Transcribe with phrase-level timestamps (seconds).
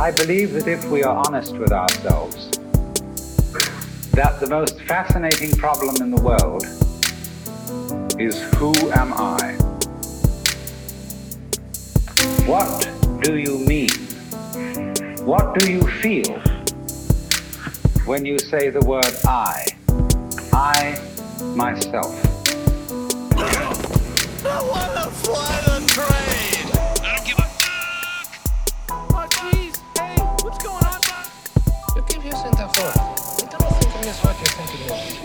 [0.00, 2.50] I believe that if we are honest with ourselves,
[4.12, 6.64] that the most fascinating problem in the world
[8.18, 9.52] is who am I?
[12.46, 12.88] What
[13.22, 13.90] do you mean?
[15.26, 16.40] What do you feel
[18.06, 19.66] when you say the word I?
[20.50, 20.98] I,
[21.54, 22.16] myself.
[24.46, 26.29] I wanna fly the train!
[32.80, 33.20] Pienso en for?
[33.30, 33.94] Ahorita no think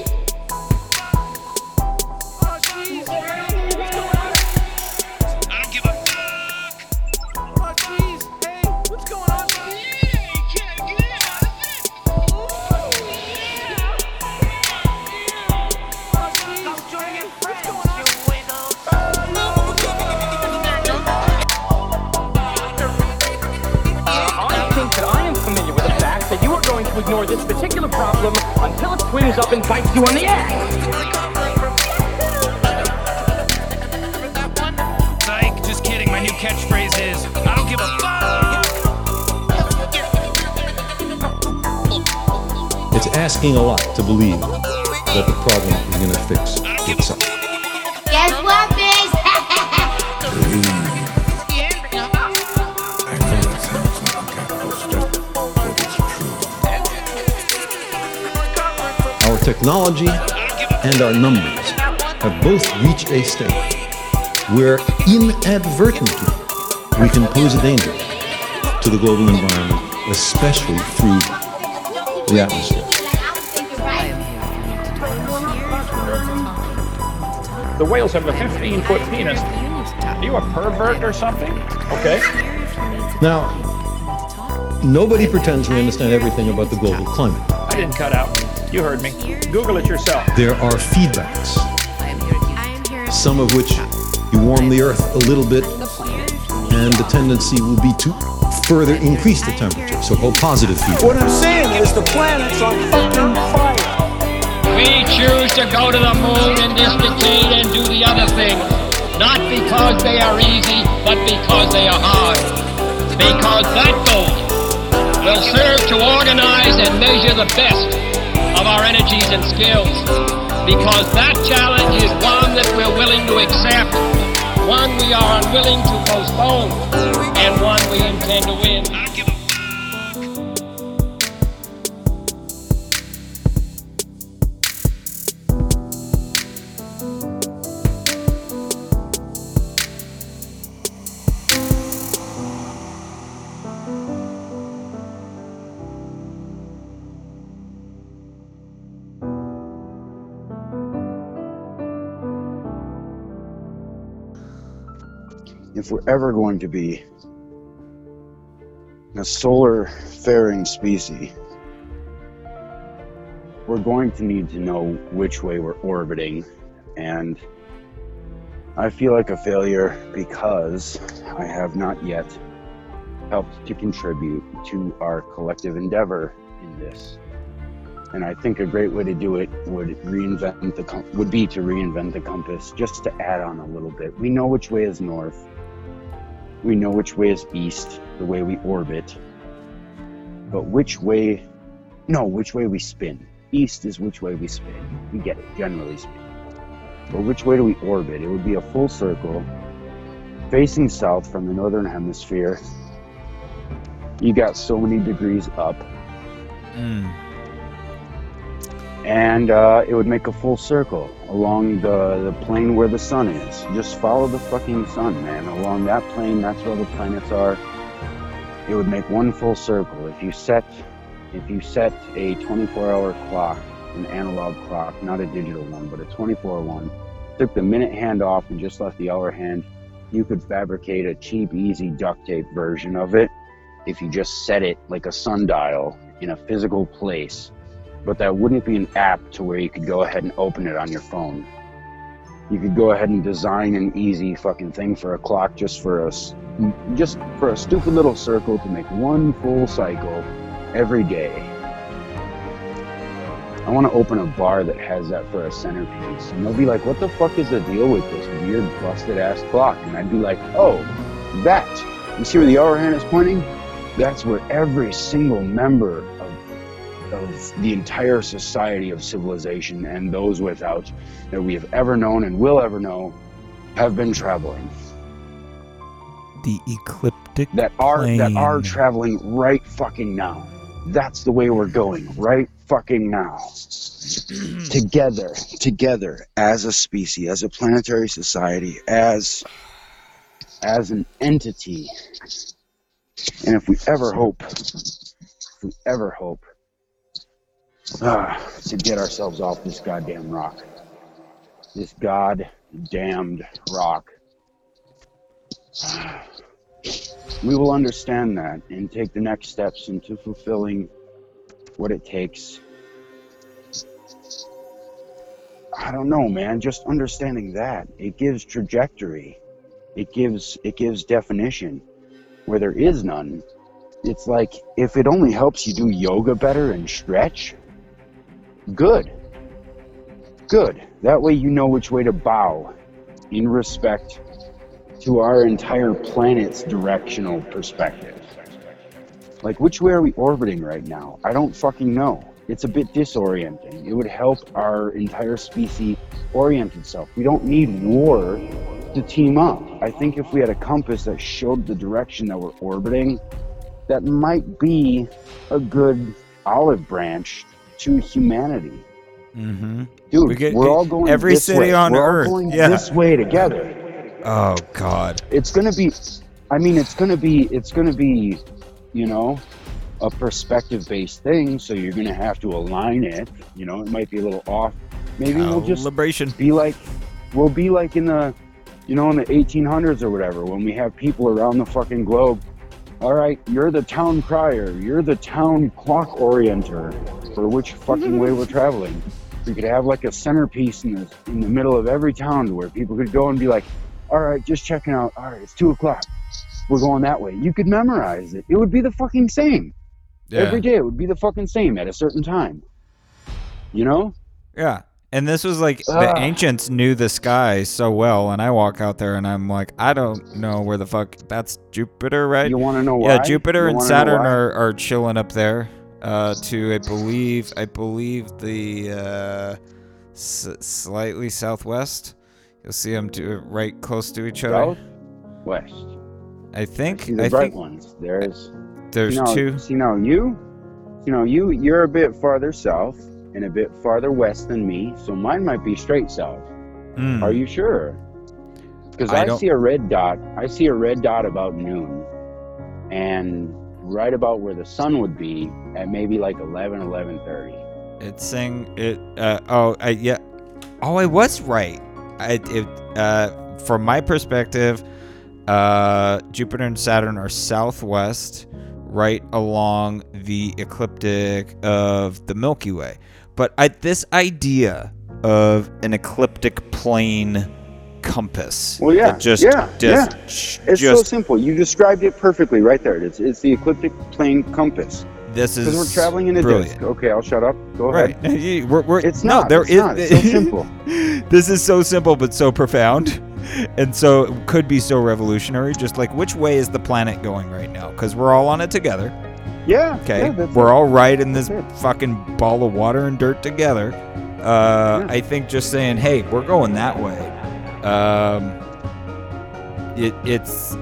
[0.10, 0.25] I'm
[27.36, 30.52] this particular problem until it swings up and bites you on the ass.
[35.26, 36.10] Psych, just kidding.
[36.12, 38.66] My new catchphrase is I don't give a fuck!
[42.96, 47.35] It's asking a lot to believe that the problem is going to fix itself.
[59.46, 61.70] Technology and our numbers
[62.20, 63.54] have both reached a state
[64.56, 66.26] where inadvertently
[67.00, 67.94] we can pose a danger
[68.82, 71.20] to the global environment, especially through
[72.26, 72.82] the atmosphere.
[77.78, 79.40] The whales have a 15 foot penis.
[79.42, 81.52] Are you a pervert or something?
[82.00, 82.20] Okay.
[83.22, 83.54] Now,
[84.84, 87.40] nobody pretends we understand everything about the global climate.
[87.52, 88.55] I didn't cut out.
[88.72, 89.12] You heard me.
[89.52, 90.26] Google it yourself.
[90.36, 91.56] There are feedbacks,
[93.12, 93.72] some of which
[94.34, 98.12] you warm the earth a little bit, and the tendency will be to
[98.68, 101.04] further increase the temperature, so called positive feedback.
[101.04, 103.80] What I'm saying is the planet's on fucking fire.
[104.76, 108.60] We choose to go to the moon in this decade and do the other things,
[109.16, 112.44] not because they are easy, but because they are hard.
[113.16, 114.28] Because that goal
[115.24, 118.05] will serve to organize and measure the best
[118.60, 119.92] of our energies and skills.
[120.66, 123.94] Because that challenge is one that we're willing to accept,
[124.68, 126.72] one we are unwilling to postpone,
[127.38, 129.35] and one we intend to win.
[155.86, 157.04] If we're ever going to be
[159.16, 161.32] a solar faring species,
[163.68, 166.44] we're going to need to know which way we're orbiting.
[166.98, 167.40] And
[168.76, 172.26] I feel like a failure because I have not yet
[173.30, 177.20] helped to contribute to our collective endeavor in this.
[178.14, 181.60] And I think a great way to do it would reinvent the would be to
[181.60, 184.20] reinvent the compass, just to add on a little bit.
[184.20, 185.48] We know which way is north.
[186.66, 189.16] We know which way is east, the way we orbit.
[190.52, 191.48] But which way?
[192.08, 193.28] No, which way we spin.
[193.52, 195.10] East is which way we spin.
[195.14, 196.22] We get it, generally speaking.
[197.12, 198.24] But which way do we orbit?
[198.24, 199.46] It would be a full circle,
[200.50, 202.60] facing south from the northern hemisphere.
[204.20, 205.76] You got so many degrees up
[206.74, 207.06] hmm.
[209.06, 213.28] And uh, it would make a full circle along the, the plane where the sun
[213.28, 213.62] is.
[213.76, 215.46] Just follow the fucking sun, man.
[215.46, 217.56] Along that plane, that's where the planets are.
[218.68, 220.08] It would make one full circle.
[220.08, 220.66] If you set,
[221.34, 223.60] if you set a 24-hour clock,
[223.94, 226.90] an analog clock, not a digital one, but a 24 one,
[227.38, 229.64] took the minute hand off and just left the hour hand,
[230.12, 233.30] you could fabricate a cheap, easy duct tape version of it
[233.86, 237.52] if you just set it like a sundial in a physical place
[238.06, 240.76] but that wouldn't be an app to where you could go ahead and open it
[240.76, 241.46] on your phone.
[242.52, 246.08] You could go ahead and design an easy fucking thing for a clock just for
[246.08, 246.36] us,
[246.94, 250.24] just for a stupid little circle to make one full cycle
[250.76, 251.32] every day.
[253.66, 256.68] I want to open a bar that has that for a centerpiece, and they'll be
[256.68, 260.12] like, "What the fuck is the deal with this weird busted ass clock?" And I'd
[260.12, 260.78] be like, "Oh,
[261.44, 261.68] that.
[262.20, 263.44] You see where the hour hand is pointing?
[263.98, 266.04] That's where every single member
[267.14, 270.92] of of the entire society of civilization and those without
[271.32, 273.14] that we have ever known and will ever know
[273.76, 274.70] have been traveling.
[276.44, 280.48] The ecliptic That are that are traveling right fucking now.
[280.88, 283.38] That's the way we're going, right fucking now.
[284.70, 289.44] together, together as a species, as a planetary society, as
[290.62, 291.90] as an entity.
[293.48, 296.46] And if we ever hope, if we ever hope
[298.02, 300.64] ah, to get ourselves off this goddamn rock,
[301.76, 304.12] this goddamned rock,
[307.44, 310.90] we will understand that and take the next steps into fulfilling
[311.78, 312.60] what it takes.
[315.78, 316.62] I don't know, man.
[316.62, 319.38] Just understanding that it gives trajectory,
[319.96, 321.82] it gives it gives definition
[322.46, 323.44] where there is none.
[324.04, 327.56] It's like if it only helps you do yoga better and stretch,
[328.74, 329.12] good,
[330.48, 330.82] good.
[331.02, 332.74] That way you know which way to bow
[333.32, 334.20] in respect
[335.02, 338.20] to our entire planet's directional perspective.
[339.44, 341.20] Like, which way are we orbiting right now?
[341.24, 342.24] I don't fucking know.
[342.48, 343.86] It's a bit disorienting.
[343.86, 345.98] It would help our entire species
[346.34, 347.10] orient itself.
[347.16, 348.38] We don't need war
[348.96, 349.62] to team up.
[349.82, 353.20] I think if we had a compass that showed the direction that we're orbiting,
[353.88, 355.08] that might be
[355.52, 356.16] a good
[356.46, 357.46] olive branch
[357.80, 358.84] to humanity.
[359.36, 359.84] Mm-hmm.
[360.12, 361.74] Dude, We get- we're all going every this city way.
[361.74, 362.70] on we're Earth, all going yeah.
[362.70, 363.76] this way together
[364.24, 365.22] Oh God.
[365.30, 365.92] it's gonna be
[366.52, 368.40] i mean it's gonna be it's gonna be
[368.94, 369.38] you know
[370.02, 374.10] a perspective based thing so you're gonna have to align it you know it might
[374.10, 374.74] be a little off
[375.20, 376.36] maybe we'll just Calibration.
[376.38, 376.76] be like
[377.34, 378.34] we'll be like in the
[378.88, 382.42] you know in the 1800s or whatever when we have people around the fucking globe
[383.02, 386.94] all right you're the town crier you're the town clock orienter
[387.36, 389.00] for which fucking way we're traveling
[389.46, 392.54] we could have like a centerpiece in the in the middle of every town to
[392.56, 393.64] where people could go and be like
[394.10, 396.02] all right just checking out all right it's two o'clock
[396.70, 399.74] we're going that way you could memorize it it would be the fucking same
[400.30, 400.40] Yeah.
[400.42, 402.64] every day it would be the fucking same at a certain time
[403.74, 404.14] you know
[404.56, 404.82] Yeah.
[405.12, 406.18] And this was like the Ah.
[406.18, 409.94] ancients knew the sky so well, and I walk out there and I'm like, I
[409.94, 412.50] don't know where the fuck that's Jupiter, right?
[412.50, 413.10] you want to know why?
[413.16, 415.70] yeah, Jupiter You and Saturn are, are chilling up there.
[416.06, 419.56] Uh, to I believe I believe the uh,
[420.14, 422.14] s- slightly southwest.
[422.64, 424.76] You'll see them to right close to each other.
[424.76, 424.78] south
[425.46, 425.74] west
[426.54, 428.52] I think see the I bright think ones there's
[428.92, 429.58] there's see now, two.
[429.68, 430.38] You know you,
[431.08, 433.00] you know you you're a bit farther south
[433.34, 436.44] and a bit farther west than me, so mine might be straight south.
[436.98, 437.24] Mm.
[437.24, 437.98] Are you sure?
[438.92, 440.20] Because I I, see a red dot.
[440.38, 442.06] I see a red dot about noon,
[442.92, 443.54] and
[443.86, 448.02] right about where the sun would be at maybe like 11, 11.30.
[448.02, 449.00] It's saying it.
[449.18, 450.18] Uh, oh, I, yeah.
[450.82, 451.82] Oh, I was right.
[452.20, 452.68] I, it,
[452.98, 454.84] uh, from my perspective,
[455.48, 462.98] uh, Jupiter and Saturn are southwest, right along the ecliptic of the Milky Way.
[463.36, 464.94] But I, this idea
[465.24, 467.52] of an ecliptic plane
[468.06, 468.80] compass.
[468.80, 470.28] Well, yeah, just, yeah, just, yeah.
[470.28, 471.38] sh- It's so simple.
[471.38, 472.96] You described it perfectly right there.
[473.04, 475.06] It's, it's the ecliptic plane compass.
[475.34, 476.70] this is Because we're traveling in a brilliant.
[476.80, 476.82] disk.
[476.84, 477.56] Okay, I'll shut up.
[477.78, 478.16] Go Right.
[478.24, 478.70] ahead.
[478.70, 479.50] We're, we're, It's no, not.
[479.50, 479.98] there it's is- not.
[480.00, 480.68] It's so simple.
[481.30, 483.22] this is so simple but so profound
[483.78, 487.50] and so it could be so revolutionary just like which way is the planet going
[487.50, 489.10] right now because we're all on it together
[489.68, 489.98] Yeah.
[490.04, 490.72] okay yeah, we're it.
[490.72, 491.50] all right in this
[491.82, 493.94] fucking ball of water and dirt together
[494.42, 495.08] uh, Yeah.
[495.10, 497.18] i think just saying hey we're going that way
[497.86, 498.52] um,
[499.98, 500.76] it, it's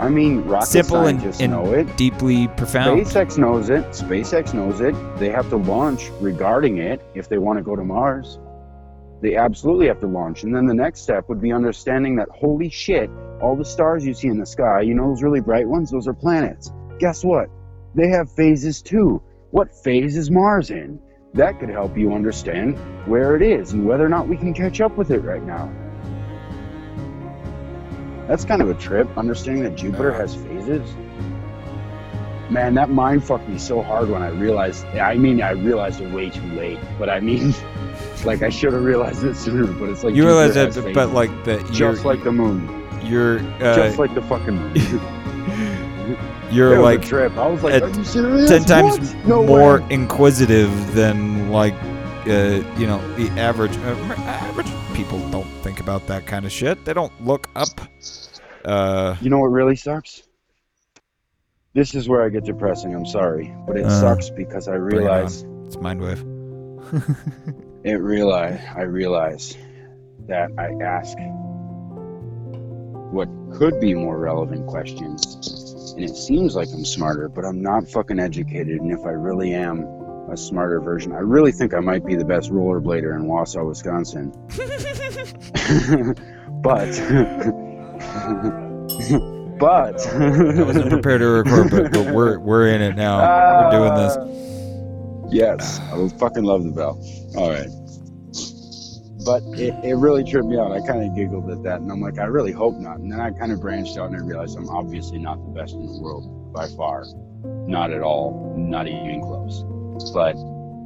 [0.00, 1.96] I mean, rocket simple and, and know it.
[1.96, 3.84] deeply profound SpaceX knows it.
[3.86, 4.94] SpaceX knows it.
[5.18, 8.38] They have to launch regarding it if they want to go to Mars.
[9.22, 10.42] They absolutely have to launch.
[10.42, 13.08] And then the next step would be understanding that holy shit,
[13.40, 15.90] all the stars you see in the sky, you know those really bright ones?
[15.90, 16.72] Those are planets.
[16.98, 17.48] Guess what?
[17.94, 19.22] They have phases too.
[19.52, 21.00] What phase is Mars in?
[21.32, 24.80] That could help you understand where it is and whether or not we can catch
[24.80, 25.72] up with it right now.
[28.28, 30.94] That's kind of a trip, understanding that Jupiter has phases.
[32.50, 34.84] Man, that mind fucked me so hard when I realized.
[34.86, 37.54] I mean, I realized it way too late, but I mean,
[38.24, 39.66] like I should have realized it sooner.
[39.66, 42.86] But it's like you Jupiter realize that but like that you're just like the moon,
[43.02, 44.74] you're uh, just like the fucking moon.
[46.50, 47.36] you're It was a like trip.
[47.36, 48.48] I was like, at are you serious?
[48.48, 49.86] ten times No more way.
[49.90, 51.74] inquisitive than like
[52.26, 56.84] uh, you know the average uh, average people don't think about that kind of shit
[56.84, 57.68] they don't look up
[58.64, 60.22] uh You know what really sucks?
[61.72, 62.94] this is where I get depressing.
[62.94, 66.22] I'm sorry, but it Uh, sucks because I Bring it realize it's Mindwave.
[67.84, 69.56] it realize I realize
[70.28, 71.18] that I ask
[73.12, 73.28] what
[73.58, 78.20] could be more relevant questions, and it seems like I'm smarter, but I'm not fucking
[78.20, 78.80] educated.
[78.80, 79.78] And if I really am
[80.30, 84.32] a smarter version, I really think I might be the best rollerblader in Wausau, Wisconsin.
[86.62, 86.86] but,
[89.58, 93.64] but I wasn't prepared to record, but, but we're we're in it now.
[93.64, 94.16] we're doing this.
[94.18, 97.00] Ah, yes, I would fucking love the bell.
[97.36, 97.68] All right.
[99.24, 100.72] But it, it really tripped me out.
[100.72, 102.98] I kind of giggled at that, and I'm like, I really hope not.
[102.98, 105.72] And then I kind of branched out and I realized I'm obviously not the best
[105.74, 107.06] in the world by far.
[107.66, 108.54] Not at all.
[108.58, 109.64] Not even close.
[110.12, 110.36] But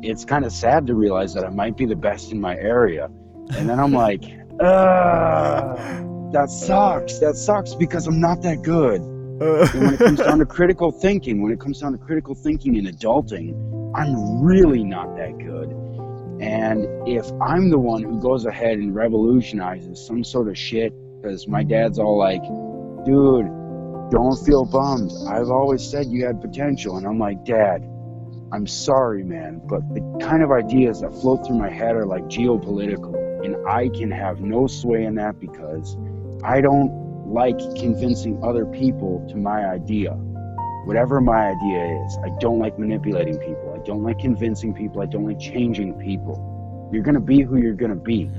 [0.02, 3.10] it's kind of sad to realize that I might be the best in my area.
[3.56, 4.22] And then I'm like,
[4.60, 5.74] uh,
[6.32, 7.18] that sucks.
[7.18, 9.00] That sucks because I'm not that good.
[9.00, 12.76] And when it comes down to critical thinking, when it comes down to critical thinking
[12.76, 13.54] and adulting,
[13.94, 15.70] I'm really not that good.
[16.40, 21.48] And if I'm the one who goes ahead and revolutionizes some sort of shit, because
[21.48, 22.42] my dad's all like,
[23.04, 23.46] dude,
[24.10, 25.10] don't feel bummed.
[25.28, 26.96] I've always said you had potential.
[26.96, 27.82] And I'm like, Dad,
[28.52, 32.24] I'm sorry, man, but the kind of ideas that float through my head are like
[32.24, 33.14] geopolitical.
[33.44, 35.96] And I can have no sway in that because
[36.42, 36.90] I don't
[37.30, 40.12] like convincing other people to my idea.
[40.86, 43.74] Whatever my idea is, I don't like manipulating people.
[43.78, 45.02] I don't like convincing people.
[45.02, 46.88] I don't like changing people.
[46.92, 48.30] You're going to be who you're going to be.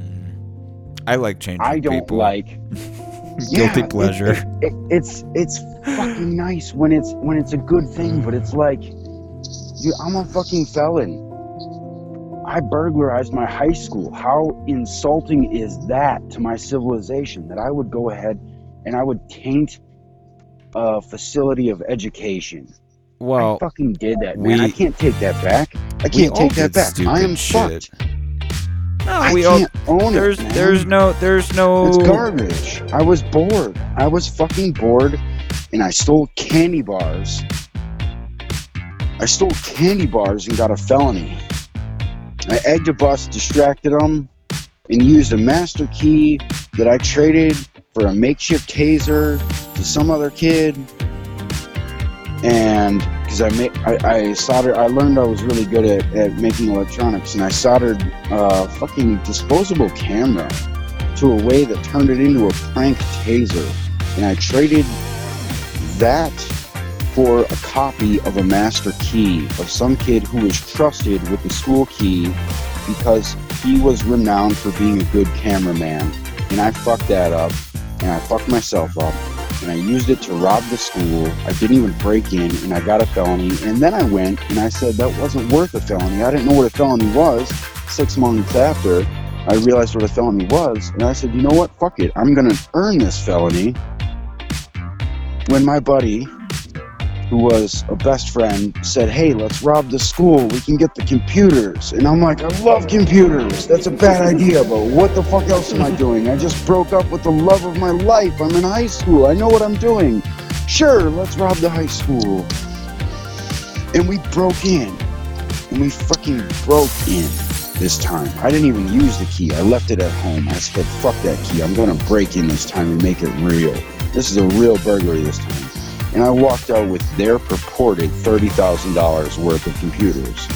[1.06, 2.18] I like changing I don't people.
[2.18, 2.48] like
[3.51, 4.32] Guilty Yeah, pleasure.
[4.32, 5.60] it- it- it's it's
[5.96, 8.82] fucking nice when it's when it's a good thing, but it's like,
[9.81, 11.25] dude, I'm a fucking felon.
[12.45, 14.13] I burglarized my high school.
[14.13, 18.39] How insulting is that to my civilization that I would go ahead
[18.86, 19.79] and I would taint
[20.75, 22.74] a facility of education?
[23.19, 24.62] well, I fucking did that, man.
[24.62, 25.75] I can't take that back.
[26.00, 27.00] I can't take that back.
[27.05, 27.89] I am shit.
[27.89, 28.05] fucked.
[29.05, 30.43] no, I we can't own There's it.
[30.43, 30.53] man.
[30.53, 31.88] there's no there's no.
[31.88, 32.81] It's garbage.
[32.93, 33.77] I was bored.
[33.98, 35.19] I was fucking bored,
[35.74, 37.41] and I stole candy bars.
[39.21, 41.38] I stole candy bars and got a felony.
[42.47, 44.29] I egged a bus, distracted them,
[44.89, 46.39] and used a master key
[46.77, 47.57] that I traded
[47.93, 49.38] for a makeshift taser
[49.75, 50.77] to some other kid.
[52.43, 56.35] And because I, ma- I I soldered, I learned I was really good at, at
[56.35, 60.49] making electronics, and I soldered a fucking disposable camera
[61.17, 63.69] to a way that turned it into a prank taser.
[64.15, 64.85] And I traded
[65.99, 66.31] that
[67.13, 71.50] for a copy of a master key of some kid who was trusted with the
[71.50, 72.34] school key
[72.88, 76.12] because he was renowned for being a good cameraman.
[76.51, 77.51] And I fucked that up,
[78.01, 79.13] and I fucked myself up,
[79.62, 81.28] and I used it to rob the school.
[81.46, 83.51] I didn't even break in, and I got a felony.
[83.63, 86.24] And then I went and I said that wasn't worth a felony.
[86.24, 87.50] I didn't know what a felony was.
[87.88, 89.06] Six months after,
[89.48, 91.72] I realized what a felony was, and I said, you know what?
[91.80, 92.12] Fuck it.
[92.16, 93.74] I'm gonna earn this felony.
[95.48, 96.28] When my buddy,
[97.29, 100.48] who was a best friend, said, hey, let's rob the school.
[100.48, 101.93] We can get the computers.
[101.93, 103.67] And I'm like, I love computers.
[103.67, 106.27] That's a bad idea, but what the fuck else am I doing?
[106.27, 108.41] I just broke up with the love of my life.
[108.41, 109.27] I'm in high school.
[109.27, 110.24] I know what I'm doing.
[110.67, 112.45] Sure, let's rob the high school.
[113.93, 114.89] And we broke in.
[115.71, 117.29] And we fucking broke in
[117.79, 118.29] this time.
[118.43, 119.53] I didn't even use the key.
[119.53, 120.50] I left it at home.
[120.50, 121.62] I said, fuck that key.
[121.62, 123.74] I'm going to break in this time and make it real.
[124.13, 125.68] This is a real burglary this time.
[126.13, 130.48] And I walked out with their purported $30,000 worth of computers.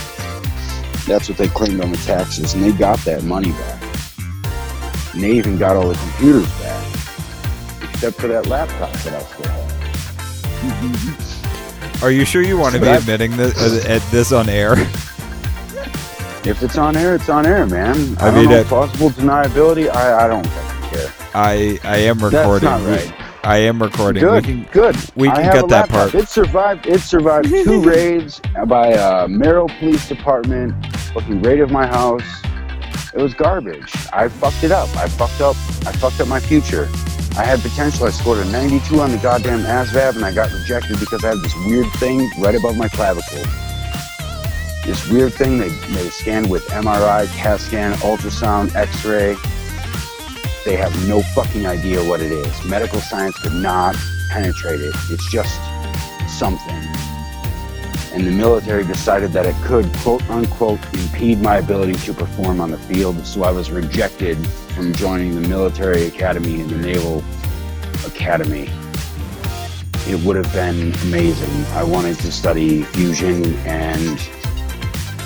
[1.05, 3.81] That's what they claimed on the taxes, and they got that money back.
[5.13, 6.83] And they even got all the computers back,
[7.83, 9.63] except for that laptop that I still have.
[12.03, 13.53] Are you sure you want to be But I- admitting this
[13.85, 14.75] uh, at this on air?
[16.45, 17.95] If it's on air, it's on air, man.
[18.19, 20.43] I, I don't mean, know, that- plausible deniability, I, I don't
[20.91, 21.09] care.
[21.33, 22.67] I I am That's recording.
[22.67, 23.13] not right.
[23.45, 24.23] I am recording.
[24.23, 24.95] Good, We can, good.
[25.15, 26.11] we I can have get that laptop.
[26.11, 26.15] part.
[26.15, 26.87] It survived.
[26.87, 30.73] It survived two raids by uh, Merrill Police Department.
[31.13, 32.23] Fucking raid of my house.
[33.13, 33.91] It was garbage.
[34.13, 34.87] I fucked it up.
[34.95, 35.55] I fucked up.
[35.85, 36.89] I fucked up my future.
[37.37, 38.05] I had potential.
[38.05, 41.39] I scored a 92 on the goddamn ASVAB, and I got rejected because I had
[41.39, 43.43] this weird thing right above my clavicle.
[44.85, 49.35] This weird thing they, they scanned with MRI, CAT scan, ultrasound, X-ray.
[50.65, 52.63] They have no fucking idea what it is.
[52.65, 53.97] Medical science could not
[54.29, 54.95] penetrate it.
[55.09, 55.59] It's just
[56.29, 56.81] something.
[58.13, 62.71] And the military decided that it could, quote unquote, impede my ability to perform on
[62.71, 63.25] the field.
[63.25, 64.37] So I was rejected
[64.73, 67.23] from joining the military academy and the naval
[68.05, 68.69] academy.
[70.07, 71.65] it would have been amazing.
[71.73, 74.11] I wanted to study fusion and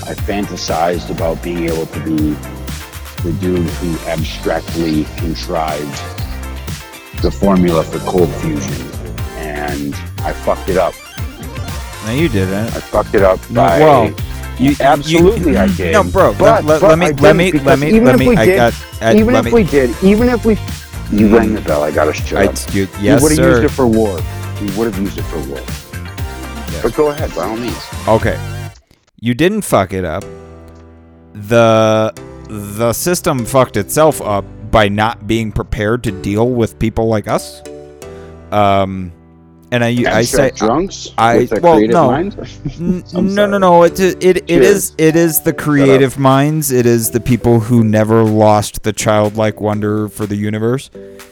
[0.03, 2.56] I fantasized about being able to be
[3.27, 5.97] the dude who abstractly contrived
[7.21, 8.87] the formula for cold fusion.
[9.35, 10.93] And I fucked it up.
[12.05, 12.67] No, you didn't.
[12.73, 14.15] I fucked it up No, by well,
[14.57, 15.91] you absolutely you, I did.
[15.91, 16.33] No, bro.
[16.39, 18.29] But, let, but let me let me let me even let if me.
[18.29, 18.85] we I did, got.
[19.01, 20.57] I, even if me, we did, even if we,
[21.11, 21.83] you rang the bell.
[21.83, 22.73] I gotta shut I, up.
[22.73, 24.19] you, You yes, would have used it for war.
[24.61, 25.61] You would have used it for war.
[26.81, 27.77] But go ahead, by all means.
[28.07, 28.39] Okay.
[29.19, 30.23] You didn't fuck it up.
[31.33, 32.13] The
[32.49, 37.61] the system fucked itself up by not being prepared to deal with people like us.
[38.51, 39.11] Um
[39.71, 42.29] and I I say drunks I well no.
[43.19, 43.83] No, no, no.
[43.83, 44.65] It it it Cheers.
[44.65, 46.71] is it is the creative minds.
[46.71, 50.89] It is the people who never lost the childlike wonder for the universe.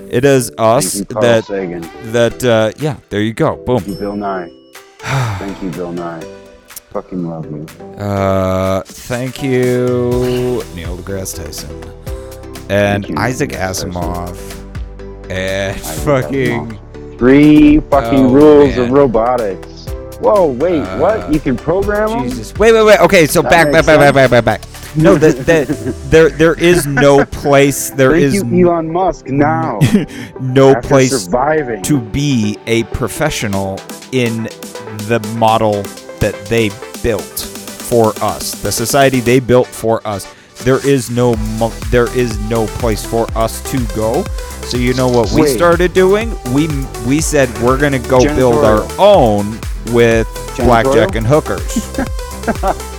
[0.09, 1.81] It is us Thank you, Carl that Sagan.
[2.11, 2.97] that uh, yeah.
[3.09, 3.55] There you go.
[3.55, 3.79] Boom.
[3.79, 4.51] Thank you, Bill Nye.
[5.39, 6.44] Thank you, Bill Nye.
[6.95, 7.65] Fucking love you.
[8.01, 11.83] Uh, thank you, Neil deGrasse Tyson,
[12.69, 14.37] and you, Isaac Asimov,
[15.29, 16.79] and Isaac fucking
[17.17, 18.79] Three fucking Oh, rules man.
[18.85, 19.87] of robotics.
[20.21, 21.33] Whoa, wait, Uh, what?
[21.33, 22.23] You can program them?
[22.29, 22.53] Jesus.
[22.57, 22.99] Wait, wait, wait.
[23.01, 24.61] Okay, so That back, back, back, back, back, back, back.
[24.95, 25.67] No, that that
[26.09, 27.89] there there is no place.
[27.89, 29.27] There Thank is you, Elon Musk.
[29.27, 29.79] Now,
[30.39, 31.83] no place surviving.
[31.83, 33.81] to be a professional
[34.13, 34.43] in
[35.09, 35.83] the model
[36.25, 36.69] that they
[37.03, 37.21] built
[37.89, 40.25] for us, the society they built for us.
[40.63, 41.35] There is no
[41.91, 44.23] there is no place for us to go.
[44.63, 45.55] So you know what we Wait.
[45.55, 46.31] started doing?
[46.53, 46.67] We
[47.05, 49.59] we said we're gonna go build our own
[49.93, 50.27] with
[50.57, 51.75] blackjack and hookers.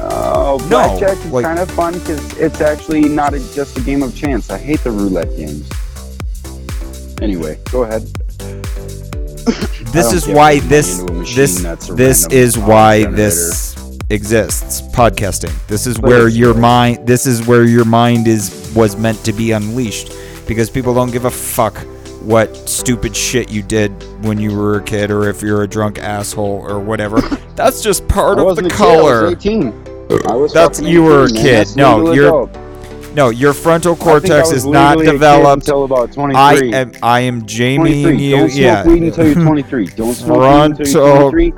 [0.00, 3.80] Oh, No, blackjack is like- kind of fun because it's actually not a, just a
[3.80, 4.48] game of chance.
[4.48, 5.68] I hate the roulette games.
[7.20, 8.08] Anyway, go ahead.
[9.92, 13.16] This is why this into a machine this this is why generator.
[13.16, 18.72] this exists podcasting this is But where your mind this is where your mind is
[18.74, 20.12] was meant to be unleashed
[20.46, 21.76] because people don't give a fuck
[22.22, 23.90] what stupid shit you did
[24.24, 27.20] when you were a kid or if you're a drunk asshole or whatever
[27.54, 29.72] that's just part of the kid, I was color 18.
[30.26, 31.64] I was That's- you were a 18, man.
[31.66, 31.76] kid.
[31.76, 32.50] No, you're- adult.
[33.14, 36.12] No your frontal I think I cortex is not legally a kid developed until about
[36.12, 36.36] 23.
[36.36, 39.86] i am i am jamie you Don't smoke yeah weed until you're 23.
[39.86, 41.50] Don't smoke weed until you're frontal 23.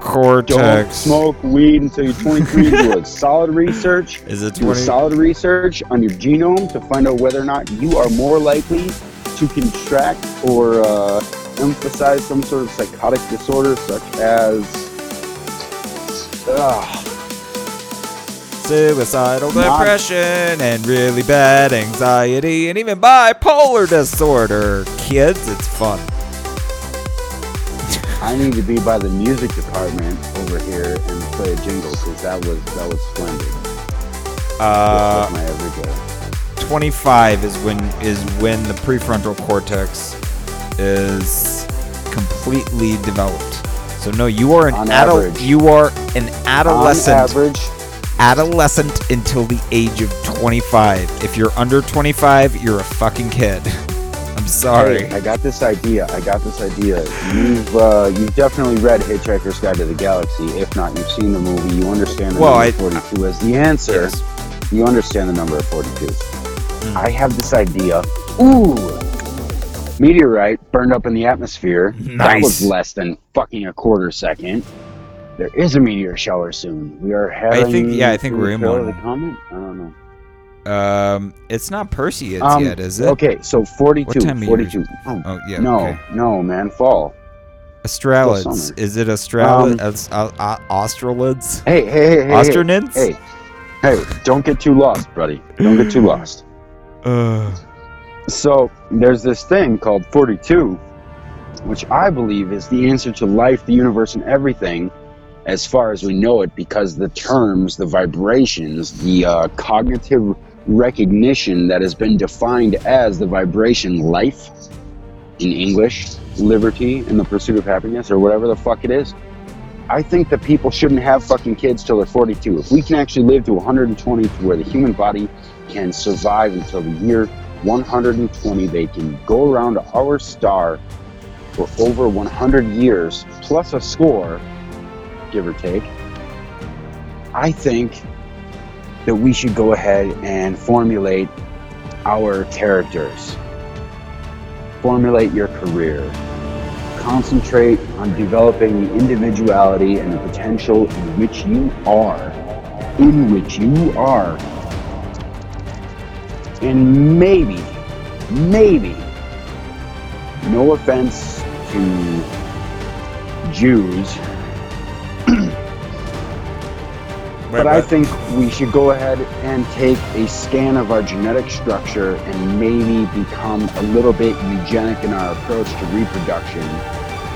[0.56, 2.70] Don't smoke weed until you're 23.
[2.70, 4.22] Do a solid research.
[4.22, 7.70] is it Do a solid research on your genome to find out whether or not
[7.72, 8.88] you are more likely
[9.36, 11.18] to contract or uh,
[11.60, 14.86] emphasize some sort of psychotic disorder, such as.
[16.48, 17.09] Ugh,
[18.70, 24.84] suicidal Not- depression and really bad anxiety and even bipolar disorder.
[24.96, 25.98] Kids, it's fun.
[28.22, 32.22] I need to be by the music department over here and play a jingle because
[32.22, 33.48] that was that was splendid.
[34.60, 36.66] Uh, Just my everyday.
[36.68, 40.14] 25 is when is when the prefrontal cortex
[40.78, 41.66] is
[42.12, 43.66] completely developed.
[44.00, 45.24] So no, you are an On adult.
[45.24, 45.42] average.
[45.42, 47.16] You are an adolescent.
[47.18, 47.58] On average,
[48.20, 51.24] adolescent until the age of 25.
[51.24, 53.62] If you're under 25, you're a fucking kid.
[54.36, 55.06] I'm sorry.
[55.06, 56.06] Hey, I got this idea.
[56.10, 57.02] I got this idea.
[57.34, 60.44] You've uh, you've definitely read Hitchhiker's Guide to the Galaxy.
[60.58, 61.76] If not, you've seen the movie.
[61.76, 64.02] You understand the Well, number 42 as the answer.
[64.02, 64.72] Yes.
[64.72, 66.06] You understand the number of 42.
[66.06, 66.96] Hmm.
[66.96, 68.02] I have this idea.
[68.40, 68.76] Ooh,
[69.98, 71.94] meteorite burned up in the atmosphere.
[71.98, 72.18] Nice.
[72.18, 74.64] That was less than fucking a quarter second.
[75.40, 77.00] There is a meteor shower soon.
[77.00, 77.64] We are having.
[77.64, 78.84] I think- yeah, I think we're in the one.
[78.84, 79.36] The comet?
[79.50, 79.78] I don't
[80.66, 80.70] know.
[80.70, 83.06] Um, it's not Perseus Um, yet, is it?
[83.08, 84.06] Okay, so 42.
[84.08, 84.84] What time of year 42.
[85.06, 85.58] Oh, Oh yeah.
[85.60, 85.98] no, Okay.
[86.12, 87.14] no, man, fall.
[87.84, 88.78] Astralids.
[88.78, 90.12] Is it Astralids?
[90.12, 91.60] Um, uh, uh, Australids?
[91.64, 92.32] Hey, hey, hey, hey.
[92.32, 92.92] Ostranids?
[92.92, 93.16] Hey,
[93.80, 95.40] hey, don't get too lost, buddy.
[95.56, 96.44] Don't get too lost.
[97.06, 97.50] Uh,
[98.28, 100.78] So, there's this thing called 42,
[101.64, 104.90] which I believe is the answer to life, the universe, and everything
[105.50, 110.36] as far as we know it, because the terms, the vibrations, the uh, cognitive
[110.68, 114.48] recognition that has been defined as the vibration life
[115.40, 119.12] in English, liberty, and the pursuit of happiness, or whatever the fuck it is.
[119.88, 122.60] I think that people shouldn't have fucking kids till they're 42.
[122.60, 125.28] If we can actually live to 120 to where the human body
[125.68, 127.26] can survive until the year
[127.64, 130.78] 120, they can go around our star
[131.54, 134.40] for over 100 years, plus a score,
[135.30, 135.82] give or take.
[137.32, 138.02] I think
[139.06, 141.28] that we should go ahead and formulate
[142.04, 143.36] our characters.
[144.82, 146.10] Formulate your career.
[147.00, 152.30] concentrate on developing the individuality and the potential in which you are,
[152.98, 154.36] in which you are.
[156.62, 157.58] And maybe,
[158.30, 158.94] maybe,
[160.50, 162.22] no offense to
[163.52, 164.16] Jews,
[167.50, 172.14] but I think we should go ahead and take a scan of our genetic structure
[172.16, 176.62] and maybe become a little bit eugenic in our approach to reproduction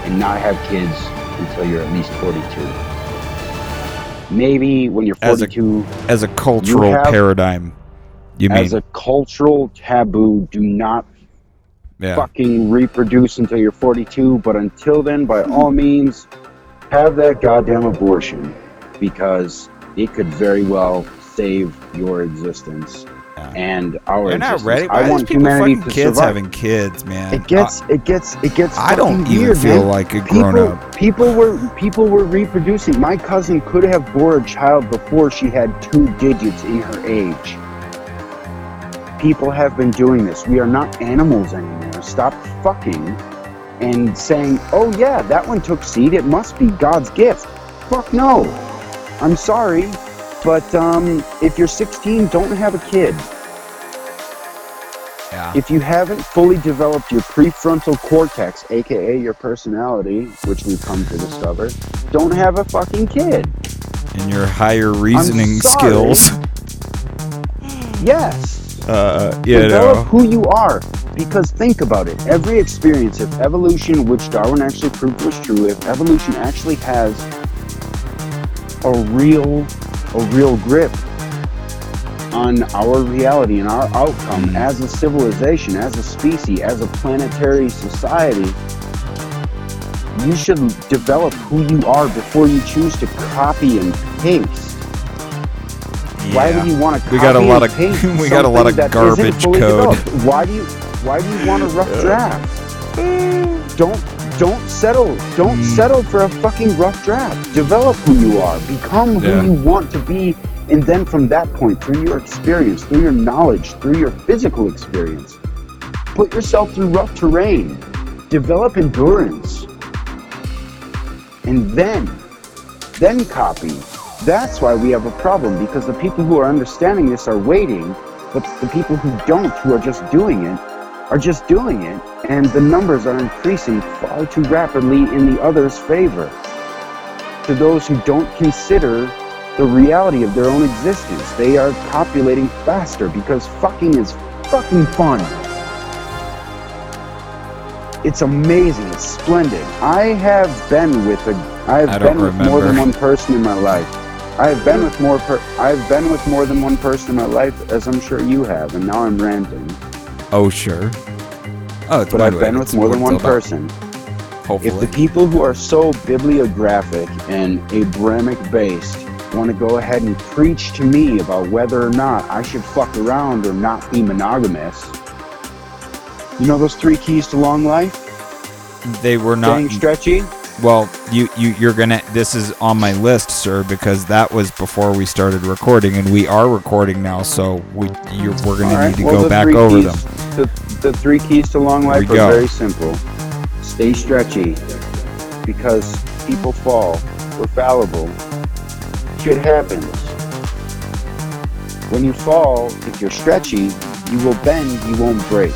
[0.05, 0.95] and not have kids
[1.41, 2.45] until you're at least 42.
[4.35, 7.73] Maybe when you're As a- 42, As a cultural have- paradigm,
[8.39, 8.59] you mean?
[8.59, 11.05] as a cultural taboo, do not
[11.99, 12.17] yeah.
[12.17, 14.39] fucking reproduce until you're 42.
[14.39, 16.27] But until then, by all means,
[16.91, 18.55] have that goddamn abortion
[19.01, 23.07] because it could very well save your existence
[23.57, 24.63] and our You're not existence.
[24.63, 24.89] ready.
[24.89, 26.37] Why I want people humanity fucking to kids survive.
[26.37, 27.35] having kids, man?
[27.35, 28.77] It gets, it gets, it gets.
[28.79, 29.89] I don't even weird, feel man.
[29.89, 30.97] like a people, grown-up.
[30.97, 32.99] People were, people were reproducing.
[33.01, 37.57] My cousin could have bore a child before she had two digits in her age.
[39.21, 40.47] People have been doing this.
[40.47, 42.03] We are not animals anymore.
[42.03, 43.09] Stop fucking
[43.81, 46.13] and saying, "Oh yeah, that one took seed.
[46.15, 47.47] It must be God's gift."
[47.89, 48.45] Fuck no.
[49.25, 49.91] I'm sorry,
[50.45, 53.15] but um, if you're 16, don't have a kid.
[55.33, 55.51] Yeah.
[55.57, 61.17] If you haven't fully developed your prefrontal cortex, aka your personality, which we've come to
[61.17, 61.71] discover,
[62.13, 63.51] don't have a fucking kid.
[64.17, 66.31] And your higher reasoning skills.
[68.03, 68.87] Yes.
[68.87, 70.05] Uh, you Develop know.
[70.05, 70.83] who you are.
[71.15, 72.27] Because think about it.
[72.27, 77.19] Every experience, if evolution, which Darwin actually proved was true, if evolution actually has
[78.85, 79.67] a real,
[80.15, 80.93] a real grip
[82.33, 87.69] on our reality and our outcome as a civilization, as a species, as a planetary
[87.69, 88.53] society,
[90.27, 94.73] you should develop who you are before you choose to copy and paste.
[96.35, 98.45] Why do you want to We got a copy lot and of- paste we got
[98.45, 99.55] a lot of something that isn't garbage code.
[99.55, 100.25] developed?
[100.25, 100.65] Why do you
[101.05, 102.97] why do you want a rough draft?
[103.77, 103.97] Don't
[104.39, 105.63] don't settle don't Hmm.
[105.63, 107.55] settle for a fucking rough draft.
[107.55, 108.59] Develop who you are.
[108.67, 109.43] Become who Yeah.
[109.43, 110.37] you want to be
[110.71, 115.37] and then from that point through your experience, through your knowledge, through your physical experience,
[116.15, 117.77] put yourself through rough terrain.
[118.31, 119.67] Develop endurance.
[121.45, 122.11] And then
[122.99, 123.73] then copy.
[124.25, 127.95] That's why we have a problem because the people who are understanding this are waiting,
[128.33, 130.59] but the people who don't, who are just doing it,
[131.11, 135.79] are just doing it, and the numbers are increasing far too rapidly in the other's
[135.79, 136.31] favor.
[137.47, 139.07] To those who don't consider
[139.59, 144.13] the reality of their own existence, they are copulating faster because fucking is
[144.49, 145.21] fucking fun.
[148.05, 148.87] It's amazing.
[148.89, 149.63] It's splendid.
[149.81, 151.35] I have been with a.
[151.67, 153.89] I have I been with more than one person in my life.
[154.39, 155.19] I have been with more.
[155.21, 158.45] Per- I've been with more than one person in my life, as I'm sure you
[158.45, 158.75] have.
[158.75, 159.71] And now I'm ranting.
[160.33, 160.91] Oh, sure.
[161.91, 163.43] Oh, But I've been with more than one it's all about.
[163.43, 163.69] person.
[164.47, 164.69] Hopefully.
[164.69, 168.99] If the people who are so bibliographic and Abrahamic based
[169.33, 172.95] want to go ahead and preach to me about whether or not I should fuck
[172.99, 174.85] around or not be monogamous,
[176.41, 178.01] you know those three keys to long life?
[179.03, 179.55] they were not.
[179.55, 180.23] Staying stretchy?
[180.63, 182.03] Well, you you you're gonna.
[182.13, 186.29] This is on my list, sir, because that was before we started recording, and we
[186.29, 187.23] are recording now.
[187.23, 190.14] So we you're, we're gonna right, need to well, go back over keys- them.
[190.37, 190.51] The,
[190.83, 192.29] the three keys to long life are go.
[192.29, 192.95] very simple.
[193.63, 194.57] Stay stretchy
[195.47, 196.99] because people fall.
[197.39, 198.09] We're fallible.
[199.23, 199.85] Shit happens.
[201.91, 203.71] When you fall, if you're stretchy,
[204.11, 205.53] you will bend, you won't break.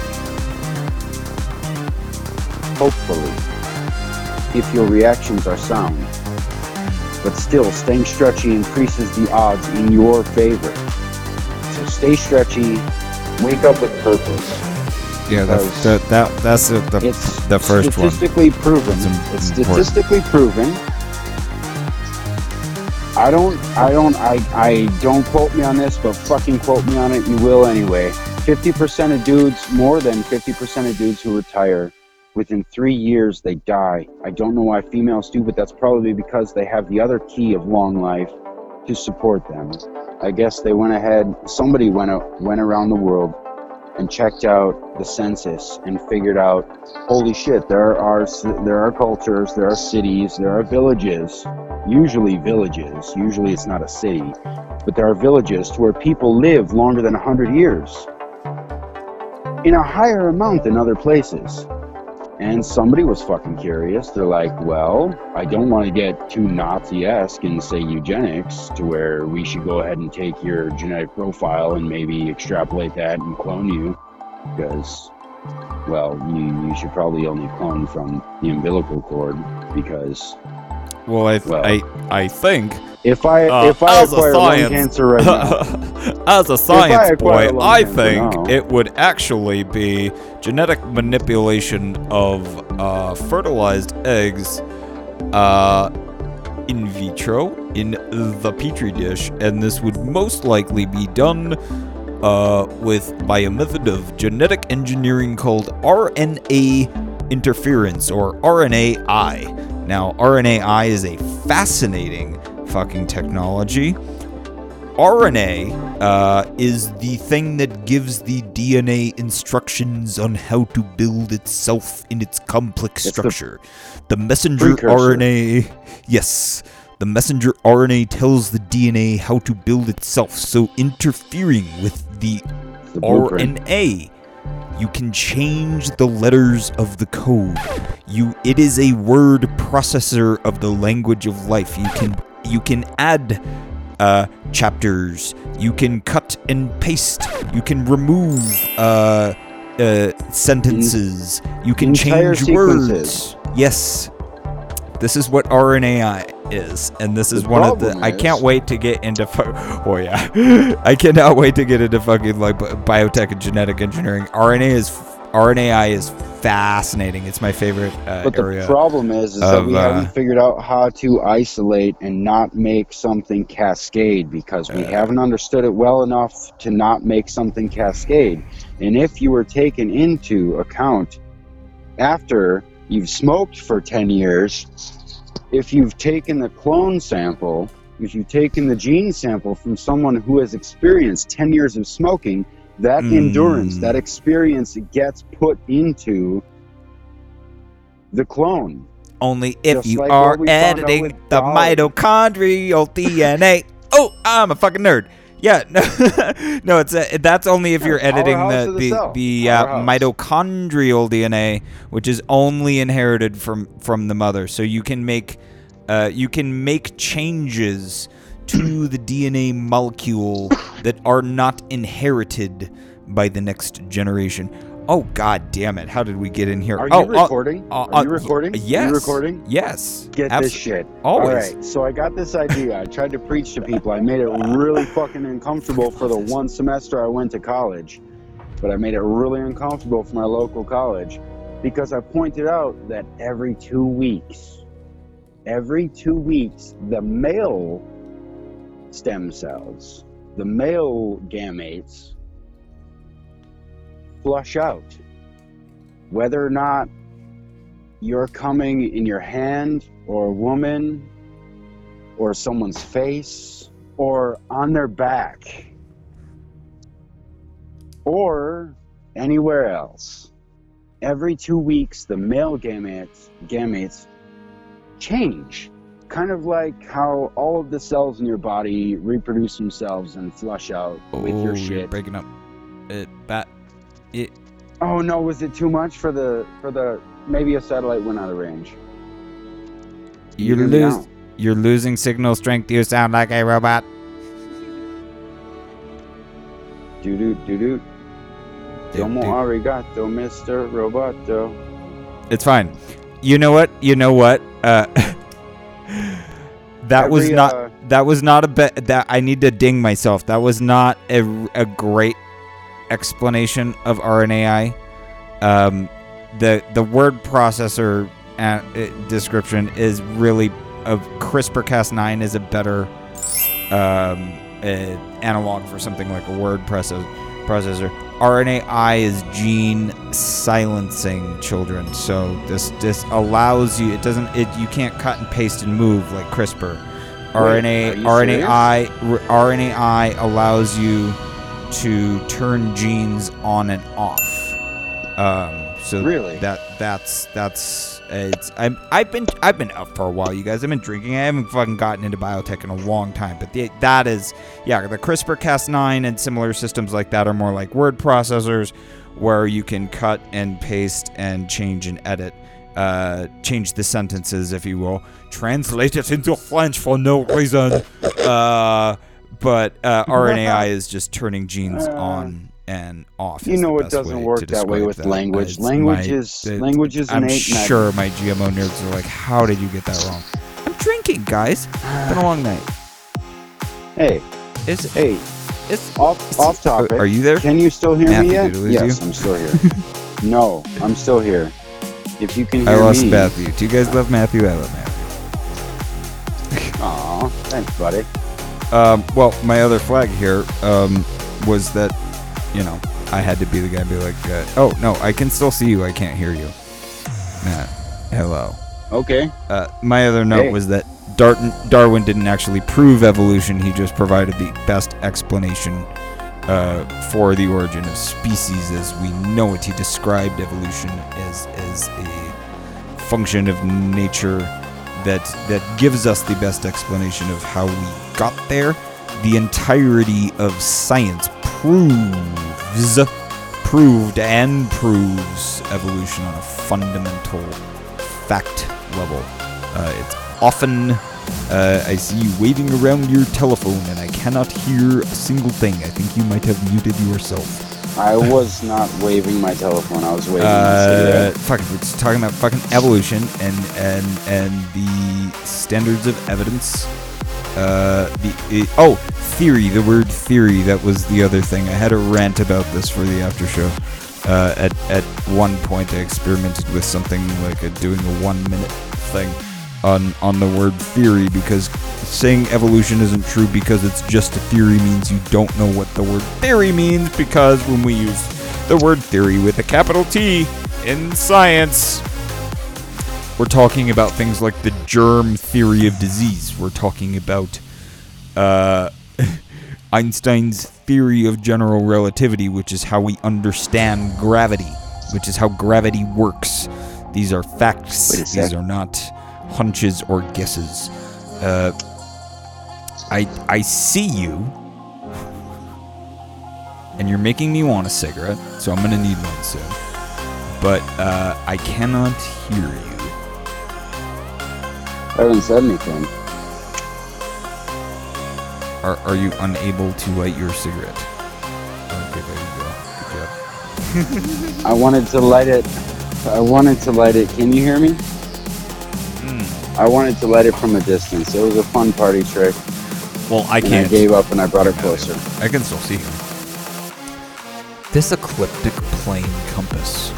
[2.78, 3.32] Hopefully.
[4.56, 5.98] If your reactions are sound.
[7.24, 10.72] But still, staying stretchy increases the odds in your favor.
[11.72, 12.76] So stay stretchy,
[13.42, 14.67] wake up with purpose.
[15.30, 18.10] Yeah, that, because that, that that's the the, it's the first one.
[18.10, 18.98] statistically proven.
[19.34, 20.72] It's It's statistically proven.
[23.14, 26.96] I don't, I don't, I, I don't quote me on this, but fucking quote me
[26.96, 27.26] on it.
[27.26, 28.12] You will anyway.
[28.44, 31.92] Fifty percent of dudes, more than fifty percent of dudes who retire,
[32.34, 34.06] within three years they die.
[34.24, 37.52] I don't know why females do, but that's probably because they have the other key
[37.52, 38.32] of long life
[38.86, 39.72] to support them.
[40.22, 41.34] I guess they went ahead.
[41.46, 43.34] Somebody went went around the world
[43.98, 46.64] and checked out the census and figured out,
[47.08, 48.26] holy shit, there are
[48.64, 51.44] there are cultures, there are cities, there are villages,
[51.86, 53.12] usually villages.
[53.16, 54.32] Usually it's not a city,
[54.84, 58.06] but there are villages where people live longer than 100 years
[59.64, 61.66] in a higher amount than other places.
[62.40, 64.10] And somebody was fucking curious.
[64.10, 68.84] They're like, well, I don't want to get too Nazi esque and say eugenics to
[68.84, 73.36] where we should go ahead and take your genetic profile and maybe extrapolate that and
[73.36, 73.98] clone you.
[74.56, 75.10] Because,
[75.88, 79.36] well, you, you should probably only clone from the umbilical cord
[79.74, 80.36] because
[81.08, 81.66] Well, I, th- Well.
[81.66, 82.72] I, I think
[83.02, 87.62] if I Uh, if I acquire lung cancer right now, As a science boy, lung
[87.62, 90.12] I think it would actually be
[90.42, 94.60] genetic manipulation of uh, fertilized eggs
[95.32, 95.90] uh,
[96.68, 97.92] in vitro in
[98.42, 101.54] the petri dish, and this would most likely be done
[102.22, 109.86] uh, with by a method of genetic engineering called RNA interference or RNAi.
[109.86, 111.16] Now, RNAi is a
[111.48, 113.96] fascinating fucking technology.
[114.98, 122.04] RNA uh, is the thing that gives the DNA instructions on how to build itself
[122.10, 123.60] in its complex It's structure.
[124.08, 125.16] The, messenger precursor.
[125.16, 126.64] RNA, yes,
[126.98, 130.32] the messenger RNA tells the DNA how to build itself.
[130.32, 132.42] So interfering with the,
[132.94, 133.60] the blueprint.
[133.60, 134.10] RNA,
[134.80, 137.56] you can change the letters of the code.
[138.08, 141.78] You, it is a word processor of the language of life.
[141.78, 143.40] You can, you can add
[144.00, 145.34] uh, chapters.
[145.58, 147.22] You can cut and paste.
[147.54, 148.40] You can remove
[148.78, 149.34] uh,
[149.78, 151.40] uh, sentences.
[151.64, 153.34] You can Entire change sequences.
[153.36, 153.58] words.
[153.58, 154.10] Yes.
[155.00, 157.96] This is what RNAi is, and this is The one of the.
[158.02, 159.28] I can't wait to get into.
[159.28, 164.24] Fu- oh yeah, I cannot wait to get into fucking like biotech and genetic engineering.
[164.32, 164.88] RNA is
[165.32, 166.10] RNAi is
[166.40, 167.24] fascinating.
[167.24, 170.62] It's my favorite uh, But the problem is, is that we uh, haven't figured out
[170.62, 176.56] how to isolate and not make something cascade because we haven't understood it well enough
[176.58, 178.42] to not make something cascade.
[178.80, 181.20] And if you were taken into account
[181.98, 184.66] after you've smoked for 10 years,
[185.52, 187.68] if you've taken the clone sample,
[188.00, 192.46] if you've taken the gene sample from someone who has experienced 10 years of smoking,
[192.80, 193.16] that Mm.
[193.16, 196.42] endurance, that experience gets put into
[198.12, 198.84] the clone.
[199.20, 203.64] Only if Just you like are what we found out editing the mitochondrial DNA.
[203.92, 205.08] Oh, I'm a fucking nerd.
[205.40, 205.80] Yeah, no,
[206.64, 211.62] no, it's uh that's only if you're editing the the the, the uh, mitochondrial DNA,
[211.90, 214.48] which is only inherited from from the mother.
[214.48, 215.38] So you can make
[215.88, 218.08] uh, you can make changes
[218.48, 220.48] to the DNA molecule
[220.82, 222.70] that are not inherited
[223.06, 224.50] by the next generation.
[224.88, 225.86] Oh God damn it!
[225.86, 226.78] How did we get in here?
[226.78, 227.70] Are oh, you uh, recording?
[227.70, 228.54] uh, Are you uh, recording?
[228.54, 228.84] Yes.
[228.84, 229.44] Are you recording?
[229.46, 230.08] Yes.
[230.12, 230.86] Get this shit.
[231.04, 231.28] Always.
[231.28, 231.64] All right.
[231.64, 232.80] So I got this idea.
[232.80, 233.92] I tried to preach to people.
[233.92, 238.00] I made it really fucking uncomfortable for the one semester I went to college,
[238.62, 241.20] but I made it really uncomfortable for my local college
[241.62, 244.64] because I pointed out that every two weeks,
[245.44, 247.82] every two weeks, the male
[248.90, 250.04] stem cells,
[250.36, 252.14] the male gametes,
[254.22, 254.96] flush out.
[256.10, 256.88] Whether or not
[258.00, 261.08] you're coming in your hand or a woman
[262.16, 265.72] or someone's face or on their back
[268.04, 268.74] or
[269.16, 270.32] anywhere else.
[271.02, 274.06] Every two weeks, the male gametes, gametes
[274.98, 275.70] change.
[276.08, 280.70] Kind of like how all of the cells in your body reproduce themselves and flush
[280.70, 281.90] out with Oh, your you're shit.
[281.90, 282.24] breaking up.
[282.88, 283.46] It bat.
[284.14, 284.30] It.
[284.80, 288.30] Oh no, was it too much for the for the maybe a satellite went out
[288.30, 288.72] of range?
[290.38, 291.06] You're lose.
[291.36, 292.70] You're losing signal strength.
[292.70, 293.84] You sound like a robot.
[297.02, 297.58] Doo doo doo.
[297.58, 297.80] Doo
[298.94, 300.70] Domo arigato, Mr.
[300.70, 301.52] Roboto.
[302.30, 302.74] It's fine.
[303.20, 303.70] You know what?
[303.82, 304.40] You know what?
[304.64, 304.86] Uh,
[306.88, 307.54] that was not.
[307.54, 308.86] uh, that was not a bet.
[308.86, 310.26] That I need to ding myself.
[310.26, 311.20] That was not a,
[311.54, 312.16] a great
[312.90, 314.74] explanation of RNAi.
[315.42, 315.88] Um,
[316.38, 320.50] the the word processor uh, uh, description is really
[320.84, 322.84] of CRISPR-Cas9 is a better
[323.70, 327.04] um, uh, analog for something like a word process-
[327.46, 327.90] processor.
[328.18, 333.92] RNAi is gene silencing children, so this this allows you.
[333.92, 334.26] It doesn't.
[334.36, 336.84] It you can't cut and paste and move like CRISPR.
[337.32, 338.86] RNA RNAi
[339.28, 341.12] RNAi allows you
[341.70, 344.20] to turn genes on and off.
[345.18, 346.36] Um, So Really?
[346.38, 350.62] that that's that's it's I'm I've been I've been up for a while, you guys.
[350.62, 351.14] I've been drinking.
[351.14, 354.34] I haven't fucking gotten into biotech in a long time, but the, that is
[354.66, 354.86] yeah.
[354.86, 358.72] The CRISPR Cas9 and similar systems like that are more like word processors,
[359.16, 362.34] where you can cut and paste and change and edit.
[362.76, 367.72] Uh, change the sentences, if you will, translate it into French for no reason.
[368.02, 368.94] Uh,
[369.40, 373.46] but uh, RNAi is just turning genes on and off.
[373.46, 375.06] You know it doesn't work that way with that.
[375.06, 375.52] language.
[375.52, 379.68] It's Language is- language is I'm sure my GMO nerds are like, "How did you
[379.68, 380.22] get that wrong?"
[380.66, 381.66] I'm drinking, guys.
[381.72, 382.62] It's been a long night.
[383.96, 384.20] Hey,
[384.66, 385.18] Is hey,
[385.70, 386.92] it's off off topic.
[386.92, 387.38] Are you there?
[387.40, 388.82] Can you still hear Matthew, me yet?
[388.84, 389.06] Yes, you?
[389.06, 389.52] I'm still here.
[390.22, 391.50] no, I'm still here.
[392.20, 393.10] If you can I lost me.
[393.10, 393.50] Matthew.
[393.52, 394.46] Do you guys love Matthew?
[394.46, 394.88] I love Matthew.
[396.82, 398.04] Aw, thanks, buddy.
[398.72, 401.04] Um, well, my other flag here um,
[401.46, 401.90] was that,
[402.54, 402.80] you know,
[403.12, 405.50] I had to be the guy and be like, uh, oh, no, I can still
[405.50, 405.84] see you.
[405.84, 406.48] I can't hear you.
[407.44, 407.68] Matt,
[408.10, 408.54] hello.
[408.90, 409.30] Okay.
[409.48, 410.52] Uh, my other note Hey.
[410.52, 410.84] was that
[411.16, 413.60] Darton, Darwin didn't actually prove evolution.
[413.60, 415.74] He just provided the best explanation
[416.44, 419.64] uh, for the origin of species as we know it.
[419.64, 424.38] He described evolution as, as a function of nature
[425.04, 428.74] that that gives us the best explanation of how we got there.
[429.22, 431.28] The entirety of science
[431.60, 432.98] proves
[433.64, 437.42] proved and proves evolution on a fundamental
[438.28, 439.20] fact level.
[439.74, 440.92] Uh, it's often
[441.50, 445.74] uh, I see you waving around your telephone and I cannot hear a single thing.
[445.74, 447.46] I think you might have muted yourself.
[447.98, 450.04] I was not waving my telephone.
[450.04, 454.52] I was waving my Uh, fuck, we're just talking about fucking evolution and and and
[454.72, 456.86] the standards of evidence.
[457.56, 458.94] Uh, the it, oh
[459.36, 460.62] theory, the word theory.
[460.62, 461.68] That was the other thing.
[461.68, 463.70] I had a rant about this for the after show.
[464.30, 468.72] Uh, at at one point, I experimented with something like a, doing a one minute
[469.12, 469.32] thing
[469.84, 471.68] on on the word theory because
[472.08, 476.02] saying evolution isn't true because it's just a theory means you don't know what the
[476.02, 478.26] word theory means because when we use
[478.66, 480.46] the word theory with a capital T
[480.84, 482.00] in science
[483.38, 486.58] we're talking about things like the germ theory of disease.
[486.58, 487.60] We're talking about
[488.36, 488.90] uh,
[489.92, 494.70] Einstein's theory of general relativity which is how we understand gravity
[495.12, 496.68] which is how gravity works.
[497.12, 498.32] These are facts.
[498.32, 498.96] These are not
[499.50, 500.88] hunches or guesses.
[501.42, 501.72] Uh,
[503.10, 504.34] I I see you,
[506.98, 509.62] and you're making me want a cigarette, so I'm gonna need one soon.
[510.60, 512.12] But uh, I cannot
[512.50, 512.87] hear you.
[515.18, 516.04] I haven't said anything.
[518.84, 520.96] Are Are you unable to light your cigarette?
[521.90, 522.68] Okay, there you go.
[523.00, 524.66] Good job.
[524.66, 525.66] I wanted to light it.
[526.24, 527.28] I wanted to light it.
[527.30, 527.94] Can you hear me?
[529.24, 529.80] Hmm.
[529.80, 531.34] I wanted to light it from a distance.
[531.34, 532.54] It was a fun party trick.
[533.28, 533.86] Well, I and can't.
[533.88, 535.14] I gave up and I brought it closer.
[535.42, 536.06] I can still see you.
[537.92, 540.12] This ecliptic plane compass.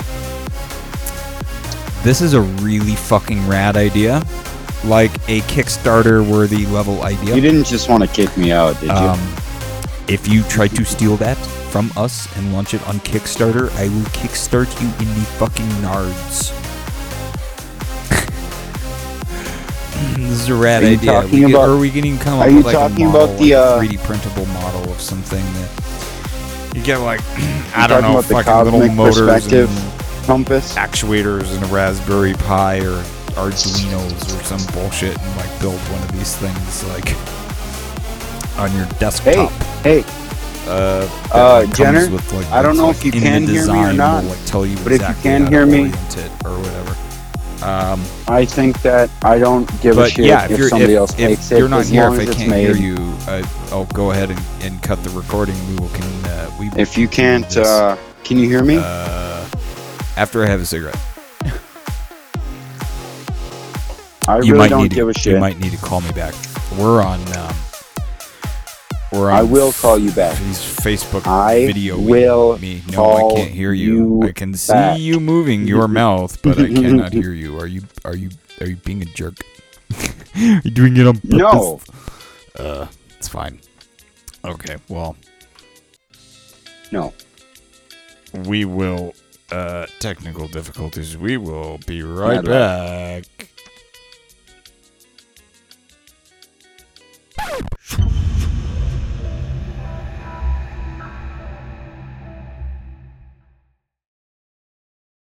[2.05, 4.23] This is a really fucking rad idea.
[4.85, 7.35] Like a Kickstarter worthy level idea.
[7.35, 8.93] You didn't just want to kick me out, did you?
[8.95, 9.21] Um,
[10.09, 11.37] if you try to steal that
[11.71, 16.51] from us and launch it on Kickstarter, I will kickstart you in the fucking nards.
[20.17, 21.13] this is a rad Are idea.
[21.13, 23.07] talking we could- about- or we can even come are up you with like talking
[23.07, 25.71] a model, about the, uh, a 3D printable model of something that
[26.75, 27.21] you get like
[27.77, 30.75] I don't talking know, about the fucking little cosmic motors perspective and compass?
[30.75, 33.01] actuators and a Raspberry Pi or
[33.33, 37.15] Arduinos or some bullshit and like build one of these things like
[38.59, 39.51] on your desktop.
[39.83, 40.05] hey, hey.
[40.67, 43.93] Uh, Uh, Jenner, with, like, I don't know like, if you can hear me or
[43.93, 45.93] not, will, like tell you but if you exactly can hear me-
[46.45, 46.97] or whatever.
[47.63, 51.11] Um, I think that I don't give a shit yeah, if, if, somebody if, else
[51.13, 51.55] if takes it.
[51.55, 52.75] If you're not here, if I can't made.
[52.75, 52.97] hear you,
[53.29, 55.55] uh, I'll go ahead and, and cut the recording.
[55.69, 56.71] We will can uh, we.
[56.71, 58.79] will If you can't, uh, can you hear me?
[58.79, 59.47] uh,
[60.17, 60.99] after I have a cigarette,
[64.31, 65.35] I you really might don't need give to, a shit.
[65.35, 66.35] You might need to call me back.
[66.79, 67.21] We're on.
[67.37, 67.55] Um,
[69.13, 69.39] we're on.
[69.39, 70.39] I will call you back.
[70.39, 72.83] These Facebook I video will me.
[72.93, 74.21] No, I can't hear you.
[74.21, 75.01] you I can see back.
[75.01, 77.59] you moving your mouth, but I cannot hear you.
[77.59, 77.83] Are you?
[78.05, 78.31] Are you?
[78.61, 79.35] Are you being a jerk?
[80.37, 81.31] are you doing it on purpose?
[81.33, 81.81] No.
[82.57, 82.87] Uh,
[83.19, 83.61] it's fine.
[84.45, 84.77] Okay.
[84.89, 85.17] Well,
[86.93, 87.13] No.
[88.47, 89.15] we will.
[89.51, 91.19] Uh, technical difficulties.
[91.19, 92.45] We will be right.
[92.45, 93.25] back.
[97.83, 98.30] Shoo!